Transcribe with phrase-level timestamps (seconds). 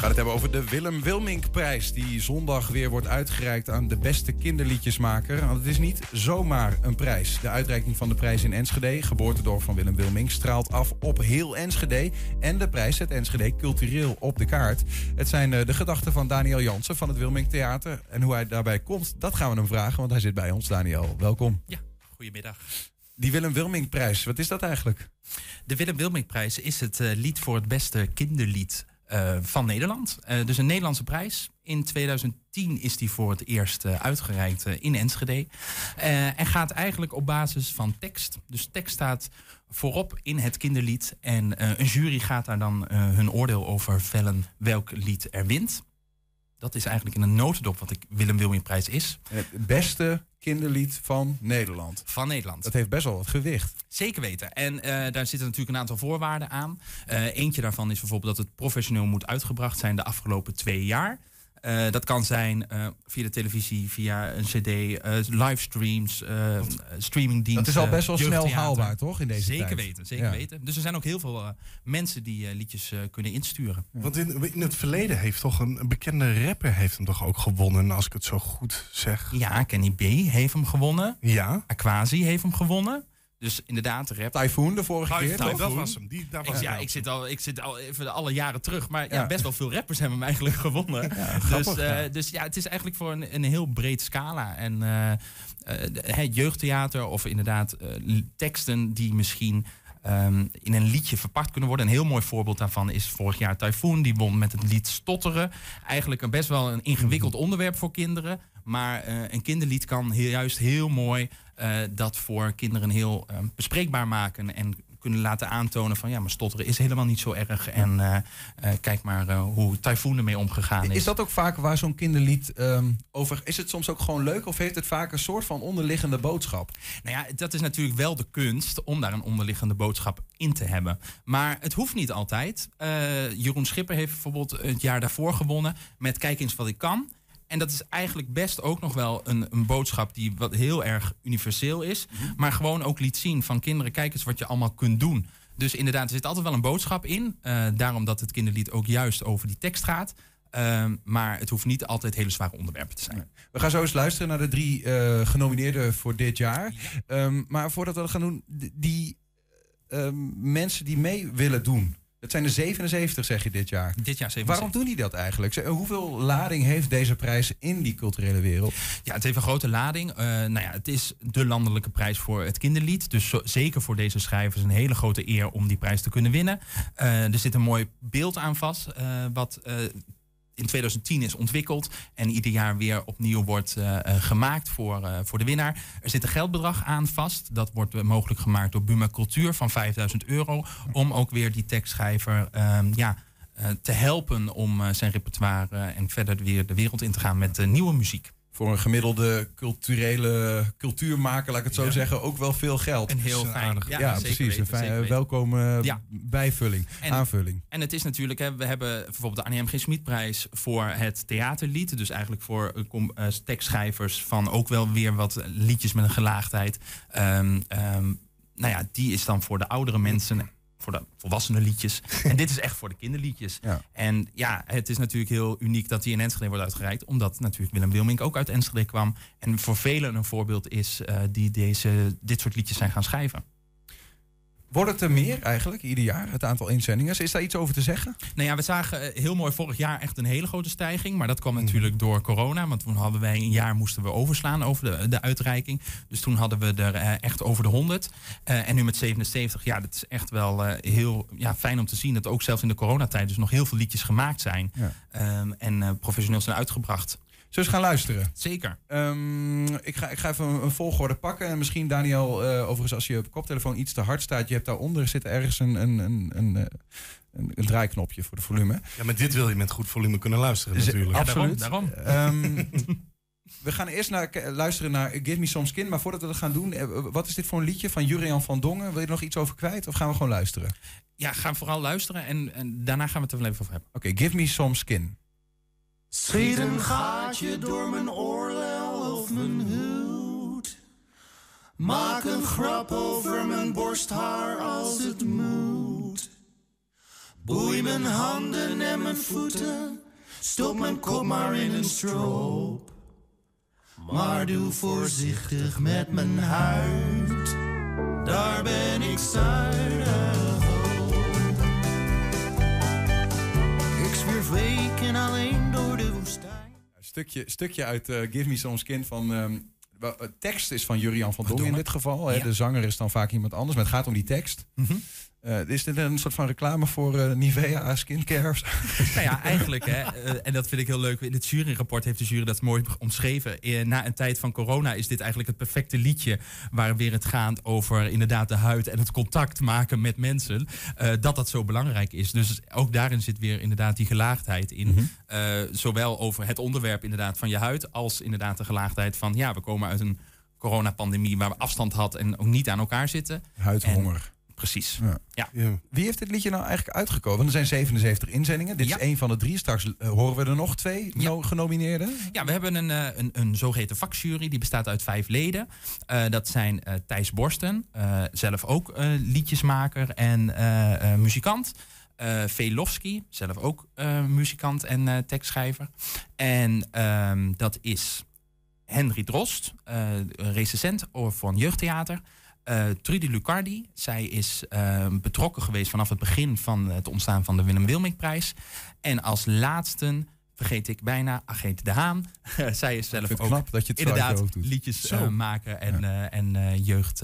[0.00, 1.92] gaan het hebben over de Willem Wilmink-prijs...
[1.92, 5.46] die zondag weer wordt uitgereikt aan de beste kinderliedjesmaker.
[5.46, 7.40] Want het is niet zomaar een prijs.
[7.40, 10.30] De uitreiking van de prijs in Enschede, geboortedorp van Willem Wilmink...
[10.30, 12.10] straalt af op heel Enschede.
[12.38, 14.82] En de prijs zet Enschede cultureel op de kaart.
[15.16, 18.00] Het zijn eh, de gedachten van Daniel Jansen van het Wilmink Theater.
[18.08, 20.68] En hoe hij daarbij komt, dat gaan we hem vragen, want hij zit bij ons.
[20.68, 21.62] Daniel, welkom.
[21.66, 21.78] Ja,
[22.16, 22.58] goedemiddag.
[23.14, 25.08] Die Willem Wilmink-prijs, wat is dat eigenlijk?
[25.64, 30.18] De Willem Wilmink-prijs is het uh, lied voor het beste kinderlied uh, van Nederland.
[30.30, 31.50] Uh, dus een Nederlandse prijs.
[31.62, 35.46] In 2010 is die voor het eerst uitgereikt in Enschede.
[36.36, 38.38] en gaat eigenlijk op basis van tekst.
[38.46, 39.28] Dus tekst staat
[39.68, 41.16] voorop in het kinderlied.
[41.20, 45.82] En een jury gaat daar dan hun oordeel over vellen welk lied er wint.
[46.60, 49.18] Dat is eigenlijk in een notendop wat de Willem Wilming-prijs is.
[49.28, 52.02] Het beste kinderlied van Nederland.
[52.04, 52.62] Van Nederland.
[52.62, 53.84] Dat heeft best wel wat gewicht.
[53.88, 54.52] Zeker weten.
[54.52, 56.80] En uh, daar zitten natuurlijk een aantal voorwaarden aan.
[57.10, 61.18] Uh, eentje daarvan is bijvoorbeeld dat het professioneel moet uitgebracht zijn de afgelopen twee jaar.
[61.62, 64.96] Uh, dat kan zijn uh, via de televisie, via een cd, uh,
[65.28, 66.24] livestreams,
[66.98, 67.64] streamingdiensten.
[67.64, 69.20] Dat is al best wel snel haalbaar, toch?
[69.20, 69.78] In deze zeker tijd.
[69.78, 70.30] weten, zeker ja.
[70.30, 70.64] weten.
[70.64, 71.54] Dus er zijn ook heel veel
[71.84, 73.86] mensen die liedjes kunnen insturen.
[73.92, 74.00] Ja.
[74.00, 77.38] Want in, in, het verleden heeft toch een, een, bekende rapper heeft hem toch ook
[77.38, 79.32] gewonnen, als ik het zo goed zeg.
[79.32, 81.16] Ja, Kenny B heeft hem gewonnen.
[81.20, 81.64] Ja.
[81.66, 83.04] Aquasi heeft hem gewonnen.
[83.40, 84.32] Dus inderdaad, rap.
[84.32, 85.36] Typhoon de vorige keer.
[85.36, 85.56] Typhoon.
[85.56, 86.08] Dat was hem.
[86.08, 88.88] Die, daar was ik, ja, ik zit, al, ik zit al even alle jaren terug.
[88.88, 89.14] Maar ja.
[89.14, 91.02] ja best wel veel rappers hebben hem eigenlijk gewonnen.
[91.02, 92.08] Ja, dus, grappig, uh, ja.
[92.08, 94.56] dus ja, het is eigenlijk voor een, een heel breed scala.
[94.56, 95.16] En uh, uh,
[96.16, 97.76] het jeugdtheater of inderdaad
[98.36, 99.66] teksten die misschien
[100.06, 101.86] um, in een liedje verpakt kunnen worden.
[101.86, 104.02] Een heel mooi voorbeeld daarvan is vorig jaar Typhoon.
[104.02, 105.50] Die won met het lied Stotteren.
[105.86, 108.40] Eigenlijk een best wel een ingewikkeld onderwerp voor kinderen.
[108.64, 111.28] Maar uh, een kinderlied kan heel, juist heel mooi
[111.60, 114.54] uh, dat voor kinderen heel uh, bespreekbaar maken.
[114.54, 117.68] En kunnen laten aantonen van ja, maar stotteren is helemaal niet zo erg.
[117.68, 118.16] En uh,
[118.80, 120.96] kijk maar hoe Typhoon ermee omgegaan is.
[120.96, 123.40] Is dat ook vaak waar zo'n kinderlied um, over...
[123.44, 126.70] Is het soms ook gewoon leuk of heeft het vaak een soort van onderliggende boodschap?
[127.02, 130.64] Nou ja, dat is natuurlijk wel de kunst om daar een onderliggende boodschap in te
[130.64, 130.98] hebben.
[131.24, 132.68] Maar het hoeft niet altijd.
[133.36, 137.10] Jeroen Schipper heeft bijvoorbeeld het jaar daarvoor gewonnen met Kijk eens wat ik kan.
[137.50, 141.12] En dat is eigenlijk best ook nog wel een, een boodschap die wat heel erg
[141.22, 142.06] universeel is.
[142.10, 142.32] -hmm.
[142.36, 145.26] Maar gewoon ook liet zien van kinderen, kijk eens wat je allemaal kunt doen.
[145.56, 147.38] Dus inderdaad, er zit altijd wel een boodschap in.
[147.42, 150.14] Uh, daarom dat het kinderlied ook juist over die tekst gaat.
[150.54, 153.30] Uh, maar het hoeft niet altijd hele zware onderwerpen te zijn.
[153.52, 156.74] We gaan zo eens luisteren naar de drie uh, genomineerden voor dit jaar.
[157.06, 157.24] Ja.
[157.24, 158.44] Um, maar voordat we dat gaan doen,
[158.74, 159.18] die
[159.88, 161.96] um, mensen die mee willen doen.
[162.20, 163.94] Het zijn er 77, zeg je dit jaar.
[164.02, 164.46] Dit jaar 77.
[164.46, 165.54] Waarom doen die dat eigenlijk?
[165.54, 168.74] Hoeveel lading heeft deze prijs in die culturele wereld?
[169.02, 170.10] Ja, het heeft een grote lading.
[170.10, 173.10] Uh, nou ja, het is de landelijke prijs voor het kinderlied.
[173.10, 176.30] Dus zo, zeker voor deze schrijvers een hele grote eer om die prijs te kunnen
[176.30, 176.60] winnen.
[177.02, 179.60] Uh, er zit een mooi beeld aan vast, uh, wat
[180.60, 185.38] in 2010 is ontwikkeld en ieder jaar weer opnieuw wordt uh, gemaakt voor, uh, voor
[185.38, 185.84] de winnaar.
[186.02, 187.54] Er zit een geldbedrag aan vast.
[187.54, 190.64] Dat wordt mogelijk gemaakt door Buma Cultuur van 5000 euro.
[190.92, 193.16] Om ook weer die tekstschrijver um, ja,
[193.82, 197.94] te helpen om zijn repertoire en verder weer de wereld in te gaan met nieuwe
[197.94, 201.90] muziek voor een gemiddelde culturele cultuurmaker, laat ik het zo ja.
[201.90, 203.10] zeggen, ook wel veel geld.
[203.10, 203.82] En heel fijn.
[203.88, 204.38] Ja, ja precies.
[204.38, 206.00] Weten, een fijn, welkome ja.
[206.08, 207.62] bijvulling, en, aanvulling.
[207.68, 209.66] En het is natuurlijk, hè, we hebben bijvoorbeeld de Annie M.
[209.66, 210.46] G.
[210.50, 211.96] Voor het theaterlied.
[211.96, 216.78] Dus eigenlijk voor uh, tekstschrijvers van ook wel weer wat liedjes met een gelaagdheid.
[217.16, 218.20] Um, um,
[218.54, 220.50] nou ja, die is dan voor de oudere mensen
[220.82, 222.02] voor de volwassenen liedjes.
[222.24, 223.58] en dit is echt voor de kinderliedjes.
[223.62, 223.82] Ja.
[223.92, 227.04] En ja, het is natuurlijk heel uniek dat die in Enschede wordt uitgereikt.
[227.04, 229.14] Omdat natuurlijk Willem Wilmink ook uit Enschede kwam.
[229.38, 233.44] En voor velen een voorbeeld is uh, die deze, dit soort liedjes zijn gaan schrijven.
[234.70, 237.18] Wordt het er meer eigenlijk ieder jaar, het aantal inzendingen?
[237.18, 238.16] Is daar iets over te zeggen?
[238.34, 241.16] Nou ja, we zagen heel mooi vorig jaar echt een hele grote stijging.
[241.16, 242.68] Maar dat kwam natuurlijk door corona.
[242.68, 245.80] Want toen hadden wij een jaar moesten we overslaan over de, de uitreiking.
[246.08, 248.10] Dus toen hadden we er uh, echt over de 100.
[248.44, 251.86] Uh, en nu met 77, ja, dat is echt wel uh, heel ja, fijn om
[251.86, 252.14] te zien.
[252.14, 254.72] Dat ook zelfs in de coronatijd dus nog heel veel liedjes gemaakt zijn.
[254.74, 255.40] Ja.
[255.40, 257.18] Um, en professioneel zijn uitgebracht.
[257.50, 258.30] Zullen we gaan luisteren?
[258.34, 258.78] Zeker.
[258.88, 261.46] Um, ik, ga, ik ga even een, een volgorde pakken.
[261.46, 264.66] En misschien, Daniel, uh, overigens, als je op koptelefoon iets te hard staat, je hebt
[264.66, 266.56] daaronder zit ergens een, een, een, een,
[267.32, 268.80] een, een draaiknopje voor de volume.
[268.96, 271.10] Ja, maar dit wil je met goed volume kunnen luisteren, natuurlijk.
[271.10, 271.58] Ja, absoluut.
[271.58, 271.90] Daarom.
[272.04, 272.44] daarom.
[272.44, 272.70] Um,
[273.62, 275.88] we gaan eerst naar, luisteren naar Give Me Some Skin.
[275.88, 276.74] Maar voordat we dat gaan doen,
[277.12, 278.90] wat is dit voor een liedje van Jurian van Dongen?
[278.90, 280.74] Wil je er nog iets over kwijt of gaan we gewoon luisteren?
[281.16, 283.90] Ja, gaan vooral luisteren en, en daarna gaan we het er wel even over hebben.
[283.92, 285.18] Oké, okay, Give Me Some Skin.
[286.08, 286.80] Schiet een
[287.30, 290.78] gaatje door mijn oorlel of mijn hoed.
[291.76, 296.30] Maak een grap over mijn borsthaar als het moet.
[297.42, 300.00] Boei mijn handen en mijn voeten.
[300.40, 302.92] Stop mijn kop maar in een stroop.
[304.10, 307.56] Maar doe voorzichtig met mijn huid.
[308.26, 310.19] Daar ben ik zuinig
[317.10, 319.30] Stukje, stukje uit uh, Give Me Some Skin van...
[319.30, 319.72] Um,
[320.38, 322.26] tekst is van Jurian van Dongen in dit geval.
[322.26, 322.38] Hè?
[322.38, 324.66] De zanger is dan vaak iemand anders, maar het gaat om die tekst.
[324.74, 325.02] Mm -hmm.
[325.42, 328.54] Uh, is dit een soort van reclame voor uh, Nivea skincare?
[329.14, 329.86] nou ja, eigenlijk.
[329.86, 331.20] Hè, uh, en dat vind ik heel leuk.
[331.20, 333.58] In het juryrapport heeft de jury dat mooi omschreven.
[333.88, 336.38] na een tijd van corona is dit eigenlijk het perfecte liedje...
[336.70, 340.66] waar weer het gaat over inderdaad de huid en het contact maken met mensen.
[341.20, 342.32] dat dat zo belangrijk is.
[342.32, 344.88] Dus ook daarin zit weer inderdaad die gelaagdheid in.
[344.88, 344.94] Mm
[345.26, 345.68] -hmm.
[345.72, 347.92] zowel over het onderwerp inderdaad van je huid...
[347.92, 349.34] als inderdaad de gelaagdheid van...
[349.34, 350.18] ja, we komen uit een
[350.58, 352.14] coronapandemie waar we afstand had...
[352.14, 353.42] en ook niet aan elkaar zitten.
[353.54, 354.14] Huidhonger.
[354.14, 354.98] En, Precies.
[355.30, 355.48] Ja.
[355.52, 355.78] Ja.
[355.90, 357.38] Wie heeft dit liedje nou eigenlijk uitgekozen?
[357.38, 358.76] Want er zijn 77 inzendingen.
[358.76, 359.58] Dit is één van de drie.
[359.58, 362.16] Straks uh, horen we er nog twee no genomineerden.
[362.32, 364.48] Ja, we hebben een, uh, een, een zogeheten vakjury.
[364.48, 365.68] Die bestaat uit vijf leden.
[366.12, 367.86] Uh, dat zijn Thijs Borsten,
[368.32, 370.44] zelf ook liedjesmaker en
[371.20, 371.72] muzikant.
[372.22, 373.86] Uh, Velofsky, zelf ook
[374.28, 375.88] muzikant en tekstschrijver.
[376.36, 378.24] En ehm, dat is
[378.84, 379.74] Henry Drost,
[380.36, 382.20] recensent van jeugdtheater.
[382.64, 387.56] Uh, Trudy Lucardi, zij is uh, betrokken geweest vanaf het begin van het ontstaan van
[387.56, 388.54] de Willem Wilming-prijs.
[389.00, 390.24] En als laatste
[390.60, 392.24] vergeet ik bijna Agent De Haan.
[392.72, 396.30] zij is zelf ook knap dat je het inderdaad liedjes uh, maken en, ja.
[396.30, 397.22] en jeugd,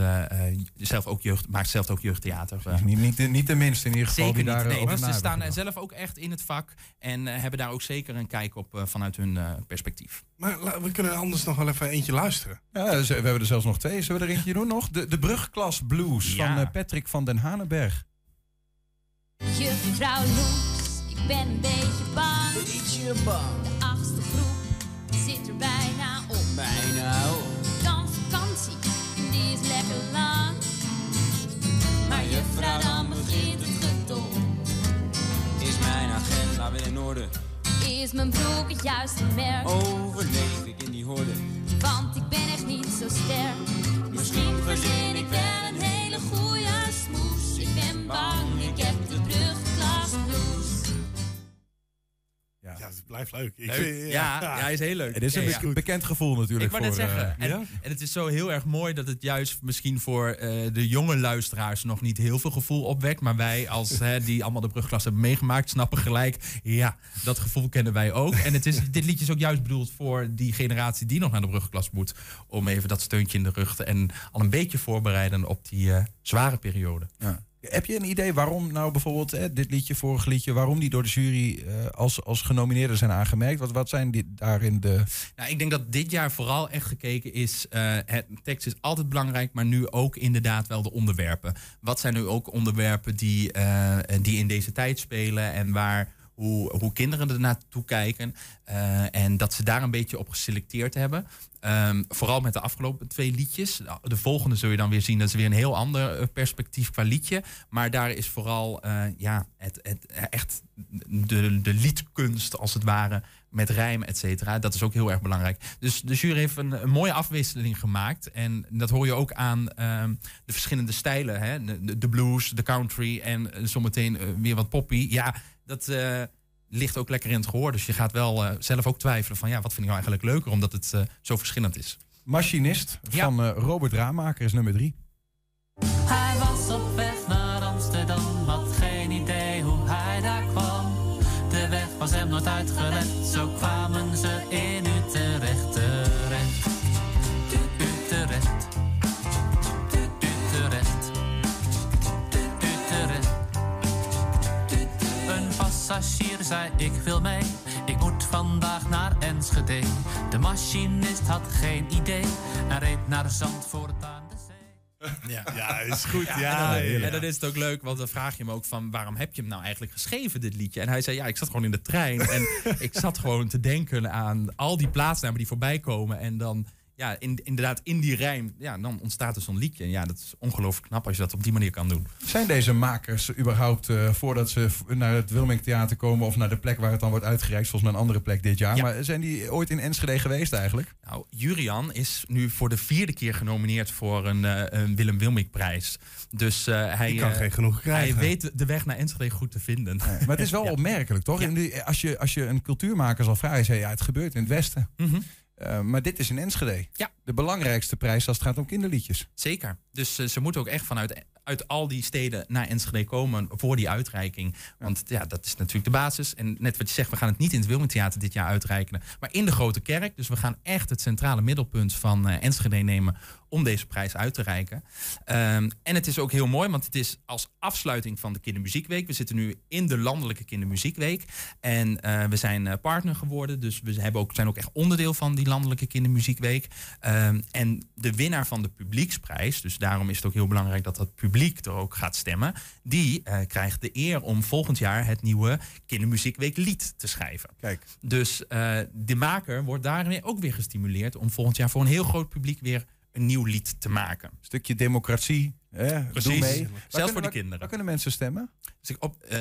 [0.76, 2.60] zelf ook jeugd, maakt zelf ook jeugdtheater.
[2.84, 4.24] Niet, niet, niet de minste in ieder geval.
[4.24, 4.62] Zeker die niet.
[4.62, 7.82] Daar nee, dus ze staan zelf ook echt in het vak en hebben daar ook
[7.82, 10.24] zeker een kijk op vanuit hun perspectief.
[10.36, 12.60] Maar we kunnen anders nog wel even eentje luisteren.
[12.72, 14.02] Ja, we hebben er zelfs nog twee.
[14.02, 14.88] Zullen we er eentje doen nog?
[14.88, 16.56] De, de Brugklas Blues ja.
[16.56, 18.04] van Patrick van den Hanenberg.
[19.36, 20.75] Juffrouw Loes,
[21.28, 22.52] ik ben een beetje bang.
[22.54, 23.56] Beetje bang.
[23.62, 24.56] De achtste groep
[25.26, 26.44] zit er bijna op.
[26.54, 27.46] Bijna op.
[27.82, 28.76] Dan vakantie,
[29.30, 30.56] die is lekker lang.
[32.08, 34.28] Maar juffrouw, dan begint het getol.
[35.58, 37.28] Is mijn agenda weer in orde?
[37.86, 39.68] Is mijn broek het juiste merk?
[39.68, 41.32] Overleef ik in die horde?
[41.80, 43.56] Want ik ben echt niet zo sterk.
[44.10, 46.68] Misschien verzin ik wel een hele goede
[53.06, 53.52] blijft leuk.
[53.56, 53.76] Ik leuk.
[53.76, 55.14] Vind, ja, ja, hij is heel leuk.
[55.14, 56.64] Het is een be bekend gevoel natuurlijk.
[56.64, 57.36] Ik wou net voor, zeggen.
[57.38, 57.64] uh, En, ja?
[57.82, 61.16] en, het is zo heel erg mooi dat het juist misschien voor uh, de jonge
[61.16, 63.20] luisteraars nog niet heel veel gevoel opwekt.
[63.20, 66.36] Maar wij als hè, die allemaal de brugklas hebben meegemaakt, snappen gelijk.
[66.62, 68.34] Ja, dat gevoel kennen wij ook.
[68.34, 71.40] En het is, dit liedje is ook juist bedoeld voor die generatie die nog naar
[71.40, 72.14] de brugklas moet.
[72.46, 75.86] Om even dat steuntje in de rug te en al een beetje voorbereiden op die
[75.86, 77.06] uh, zware periode.
[77.18, 77.45] Ja.
[77.68, 81.02] Heb je een idee waarom nou bijvoorbeeld hè, dit liedje, vorig liedje, waarom die door
[81.02, 83.60] de jury uh, als, als genomineerden zijn aangemerkt?
[83.60, 85.02] Wat, wat zijn die, daarin de.
[85.36, 87.66] Nou, ik denk dat dit jaar vooral echt gekeken is.
[87.70, 91.54] Uh, het tekst is altijd belangrijk, maar nu ook inderdaad wel de onderwerpen.
[91.80, 96.14] Wat zijn nu ook onderwerpen die, uh, die in deze tijd spelen en waar.
[96.36, 98.34] Hoe, kinderen er naartoe kijken.
[99.10, 101.26] en dat ze daar een beetje op geselecteerd hebben.
[101.60, 103.80] Um, vooral met de afgelopen twee liedjes.
[104.02, 105.18] De volgende zul je dan weer zien.
[105.18, 107.42] Dat is weer een heel ander perspectief qua liedje.
[107.68, 110.62] Maar daar is vooral uh, ja, het, het, echt
[111.06, 113.22] de, de liedkunst als het ware.
[113.50, 114.58] Met rijm, et cetera.
[114.58, 115.76] Dat is ook heel erg belangrijk.
[115.78, 118.30] Dus de jury heeft een, een mooie afwisseling gemaakt.
[118.30, 121.40] En dat hoor je ook aan um, de verschillende stijlen.
[121.40, 121.64] Hè?
[121.64, 125.06] De, de, blues, de country en zometeen uh, weer wat poppy.
[125.10, 125.34] Ja,
[125.64, 125.88] dat...
[125.88, 126.22] Uh,
[126.68, 127.72] ligt ook lekker in het gehoor.
[127.72, 130.22] Dus je gaat wel uh, zelf ook twijfelen van ja, wat vind ik nou eigenlijk
[130.22, 131.98] leuker, omdat het uh, zo verschillend is.
[132.24, 133.50] Machinist van ja.
[133.50, 134.94] uh, Robert Raamaker is nummer drie.
[135.86, 138.95] Hij was op weg naar Amsterdam, geen
[142.10, 146.66] was hem nooit uitgelegd, zo kwamen ze in Utrecht terecht.
[147.78, 148.68] Utrecht.
[150.20, 151.10] Utrecht.
[152.58, 153.40] Utrecht.
[155.28, 157.42] Een passagier zei ik wil mee,
[157.86, 159.80] ik moet vandaag naar Enschede.
[160.30, 162.24] De machinist had geen idee
[162.68, 164.05] en reed naar Zandvoort.
[165.28, 166.26] Ja, ja is goed.
[166.26, 167.06] Ja, Ja, en, dan, ja.
[167.06, 168.90] en dan is het ook leuk, want dan vraag je hem ook van...
[168.90, 170.80] waarom heb je hem nou eigenlijk geschreven, dit liedje?
[170.80, 172.20] En hij zei, ja, ik zat gewoon in de trein.
[172.20, 172.46] en
[172.78, 176.18] ik zat gewoon te denken aan al die plaatsnamen die voorbij komen.
[176.18, 176.66] En dan
[176.96, 179.84] ja, in, inderdaad in die rijm, ja, dan ontstaat er zo'n liedje.
[179.84, 182.06] En ja, dat is ongelooflijk knap als je dat op die manier kan doen.
[182.24, 186.26] Zijn deze makers überhaupt, uh, voordat ze naar het Wilming Theater komen...
[186.26, 188.58] of naar de plek waar het dan wordt uitgereikt, zoals naar een andere plek dit
[188.58, 188.78] jaar...
[188.78, 190.94] maar zijn die ooit in Enschede geweest eigenlijk?
[191.02, 195.98] Nou, Jurian is nu voor de vierde keer genomineerd voor een, uh, een Willem Wilming-prijs.
[196.30, 198.16] Dus uh, hij, kan geen genoeg krijgen.
[198.16, 199.96] hij weet de weg naar Enschede goed te vinden.
[199.96, 201.40] maar het is wel opmerkelijk, toch?
[201.40, 204.40] In die, als, je, als je een cultuurmaker zal vragen, zei ja, het gebeurt in
[204.40, 204.88] het Westen.
[204.96, 205.22] Mm -hmm.
[205.58, 206.86] Uh, maar dit is in Enschede.
[206.92, 207.10] Ja.
[207.24, 209.28] De belangrijkste prijs als het gaat om kinderliedjes.
[209.34, 209.76] Zeker.
[209.92, 213.76] Dus uh, ze moeten ook echt vanuit uit al die steden naar Enschede komen voor
[213.76, 214.54] die uitreiking.
[214.78, 216.34] Want ja, dat is natuurlijk de basis.
[216.34, 219.02] En net wat je zegt, we gaan het niet in het Wilmingtheater dit jaar uitreiken,
[219.20, 220.16] maar in de Grote Kerk.
[220.16, 223.16] Dus we gaan echt het centrale middelpunt van uh, Enschede nemen
[223.48, 224.76] om deze prijs uit te reiken.
[224.76, 229.06] Um, en het is ook heel mooi, want het is als afsluiting van de Kindermuziekweek.
[229.06, 231.24] We zitten nu in de Landelijke Kindermuziekweek.
[231.60, 235.14] En uh, we zijn uh, partner geworden, dus we hebben ook, zijn ook echt onderdeel
[235.14, 236.66] van die Landelijke Kindermuziekweek.
[237.06, 240.96] Um, en de winnaar van de publieksprijs, dus daarom is het ook heel belangrijk dat
[240.96, 241.34] dat publiek
[241.66, 246.56] er ook gaat stemmen, die uh, krijgt de eer om volgend jaar het nieuwe Kindermuziekweek
[246.56, 247.50] lied te schrijven.
[247.60, 247.84] Kijk.
[248.00, 248.44] Dus
[248.92, 252.60] de maker wordt daarmee ook weer gestimuleerd om volgend jaar voor een heel groot publiek
[252.60, 252.84] weer
[253.16, 254.30] een nieuw lied te maken.
[254.40, 255.54] Stukje democratie.
[255.70, 256.04] Hè?
[256.04, 256.30] Precies.
[256.30, 256.68] Doe mee.
[256.88, 257.58] Zelfs voor de kinderen.
[257.58, 258.50] Waar kunnen mensen stemmen?
[258.80, 259.38] Dus op uh.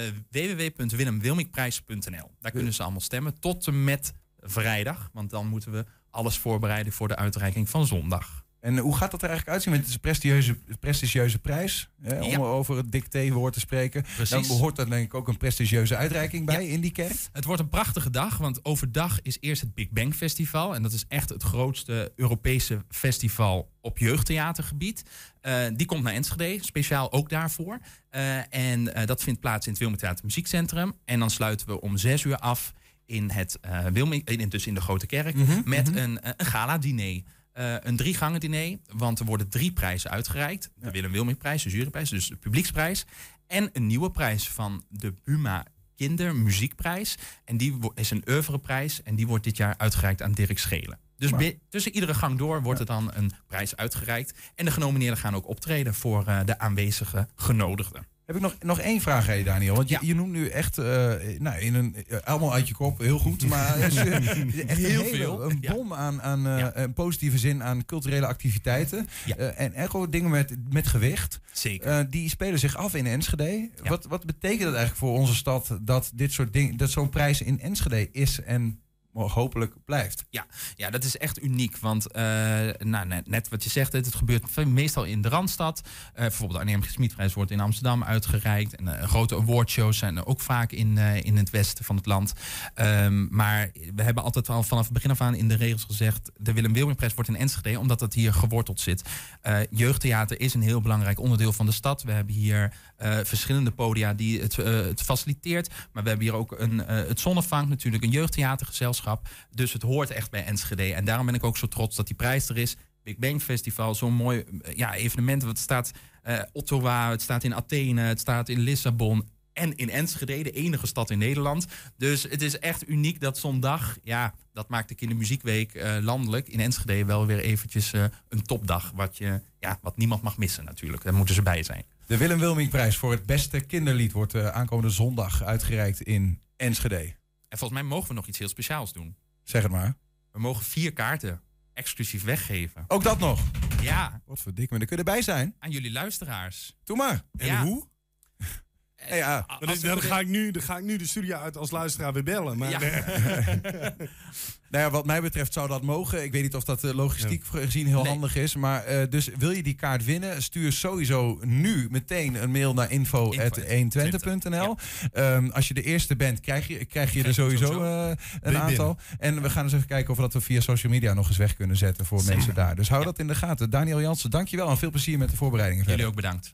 [2.39, 5.09] Daar kunnen ze allemaal stemmen tot en met vrijdag.
[5.13, 8.44] Want dan moeten we alles voorbereiden voor de uitreiking van zondag.
[8.65, 9.74] En hoe gaat dat er eigenlijk uitzien?
[9.74, 11.89] Want het is een prestigieuze, prestigieuze prijs.
[12.01, 12.38] Hè, om ja.
[12.38, 14.01] over het dictéwoord te spreken.
[14.01, 14.29] Precies.
[14.29, 16.72] Dan behoort er denk ik ook een prestigieuze uitreiking bij Ja.
[16.72, 17.15] in die kerk.
[17.31, 20.75] Het wordt een prachtige dag, want overdag is eerst het Big Bang Festival.
[20.75, 25.03] En dat is echt het grootste Europese festival op jeugdtheatergebied.
[25.41, 27.79] Uh, die komt naar Enschede, speciaal ook daarvoor.
[28.12, 30.93] Uh, en uh, dat vindt plaats in het Theater Muziekcentrum.
[31.05, 32.74] En dan sluiten we om zes uur af
[33.05, 33.60] in het
[33.91, 35.98] Wilming, in, dus in de Grote Kerk, Mhm, met mhm.
[35.98, 37.22] een, een gala-diner.
[37.57, 40.69] Uh, een drie gangen diner, want er worden drie prijzen uitgereikt.
[40.75, 43.05] De Willem Wilmingprijs, de juryprijs, dus de publieksprijs.
[43.47, 47.17] En een nieuwe prijs van de Buma Kindermuziekprijs.
[47.45, 51.00] En die is een oeuvreprijs en die wordt dit jaar uitgereikt aan Dirk Schelen.
[51.17, 54.33] Dus Maar- tussen iedere gang door wordt er dan een prijs uitgereikt.
[54.55, 58.07] En de genomineerden gaan ook optreden voor uh, de aanwezige genodigden.
[58.25, 59.75] Heb ik nog, nog één vraag aan je, Daniel.
[59.75, 60.08] Want je, Ja.
[60.08, 60.86] je noemt nu echt, uh,
[61.39, 63.48] nou, in een, uh, allemaal uit je kop, heel goed.
[63.48, 65.74] Maar is, uh, echt Heel een hele- veel, Een ja.
[65.74, 66.72] bom aan, aan Ja.
[66.75, 69.08] een positieve zin aan culturele activiteiten.
[69.55, 71.39] En echt ook dingen met, met gewicht.
[71.51, 72.10] Zeker.
[72.10, 73.70] Die spelen zich af in Enschede.
[73.84, 77.41] Wat, wat betekent het eigenlijk voor onze stad dat dit soort dingen, dat zo'n prijs
[77.41, 78.79] in Enschede is en
[79.15, 80.25] hopelijk blijft?
[80.75, 81.77] Ja, dat is echt uniek.
[81.77, 82.24] Want eh,
[82.79, 85.81] nou, net, wat je zegt, het, gebeurt meestal in de Randstad.
[86.13, 88.75] Eh, bijvoorbeeld de Arnhem Gesmiedprijs wordt in Amsterdam uitgereikt.
[88.75, 92.34] En eh, grote awardshows zijn ook vaak in, in het westen van het land.
[92.74, 96.31] Ehm, maar we hebben altijd al vanaf het begin af aan in de regels gezegd...
[96.38, 99.03] de Willem Wilmingprijs wordt in Enschede, omdat dat hier geworteld zit.
[99.69, 102.03] Jeugdtheater is een heel belangrijk onderdeel van de stad.
[102.03, 102.74] We hebben hier
[103.24, 105.69] verschillende podia die het, faciliteert.
[105.91, 109.04] Maar we hebben hier ook een, het Zonnevang, natuurlijk een jeugdtheatergezelschap.
[109.51, 110.93] Dus het hoort echt bij Enschede.
[110.93, 112.75] En daarom ben ik ook zo trots dat die prijs er is.
[113.03, 115.41] Big Bang Festival, zo'n mooi eh, ja, evenement.
[115.41, 119.29] Het staat eh Ottawa, het staat in Athene, het staat in Lissabon.
[119.53, 121.67] En in Enschede, de enige stad in Nederland.
[121.97, 126.47] Dus het is echt uniek dat zo'n dag, ja, dat maakt de Kindermuziekweek eh, landelijk
[126.47, 127.93] in Enschede wel weer eventjes
[128.29, 128.91] een topdag.
[128.95, 131.03] Wat, je, ja, wat niemand mag missen natuurlijk.
[131.03, 131.85] Daar moeten ze bij zijn.
[132.07, 137.13] De Willem Wilmingprijs voor het beste kinderlied wordt uh, aankomende zondag uitgereikt in Enschede.
[137.55, 139.15] En volgens mij mogen we nog iets heel speciaals doen.
[139.43, 139.97] Zeg het maar.
[140.31, 141.41] We mogen vier kaarten
[141.74, 142.85] exclusief weggeven.
[142.88, 143.41] Ook dat nog.
[143.81, 145.55] Ja, Wat verdik me, daar kun je erbij zijn.
[145.59, 146.75] aan jullie luisteraars.
[146.83, 147.21] Doe maar.
[147.38, 147.63] En Ja.
[147.63, 147.88] hoe?
[149.12, 149.45] Ja.
[149.81, 152.57] dan, ga ik nu, dan ga ik nu de studio uit als luisteraar weer bellen.
[152.57, 152.79] Maar Ja.
[154.69, 156.24] Nou ja, wat mij betreft zou dat mogen.
[156.24, 158.12] Ik weet niet of dat eh, logistiek gezien heel Nee.
[158.12, 158.55] handig is.
[158.55, 162.91] Maar eh, dus wil je die kaart winnen, stuur sowieso nu meteen een mail naar
[162.91, 164.77] info.120.nl.
[165.13, 168.97] Ehm, als je de eerste bent, krijg je, krijg je er sowieso eh, een aantal.
[169.19, 171.38] En we gaan eens even kijken of we dat we via social media nog eens
[171.38, 172.35] weg kunnen zetten voor Zeker.
[172.35, 172.75] mensen daar.
[172.75, 173.05] Dus hou Ja.
[173.07, 173.69] dat in de gaten.
[173.69, 175.85] Daniel Jansen, dankjewel en veel plezier met de voorbereidingen.
[175.85, 176.19] Jullie verder.
[176.19, 176.53] ook bedankt.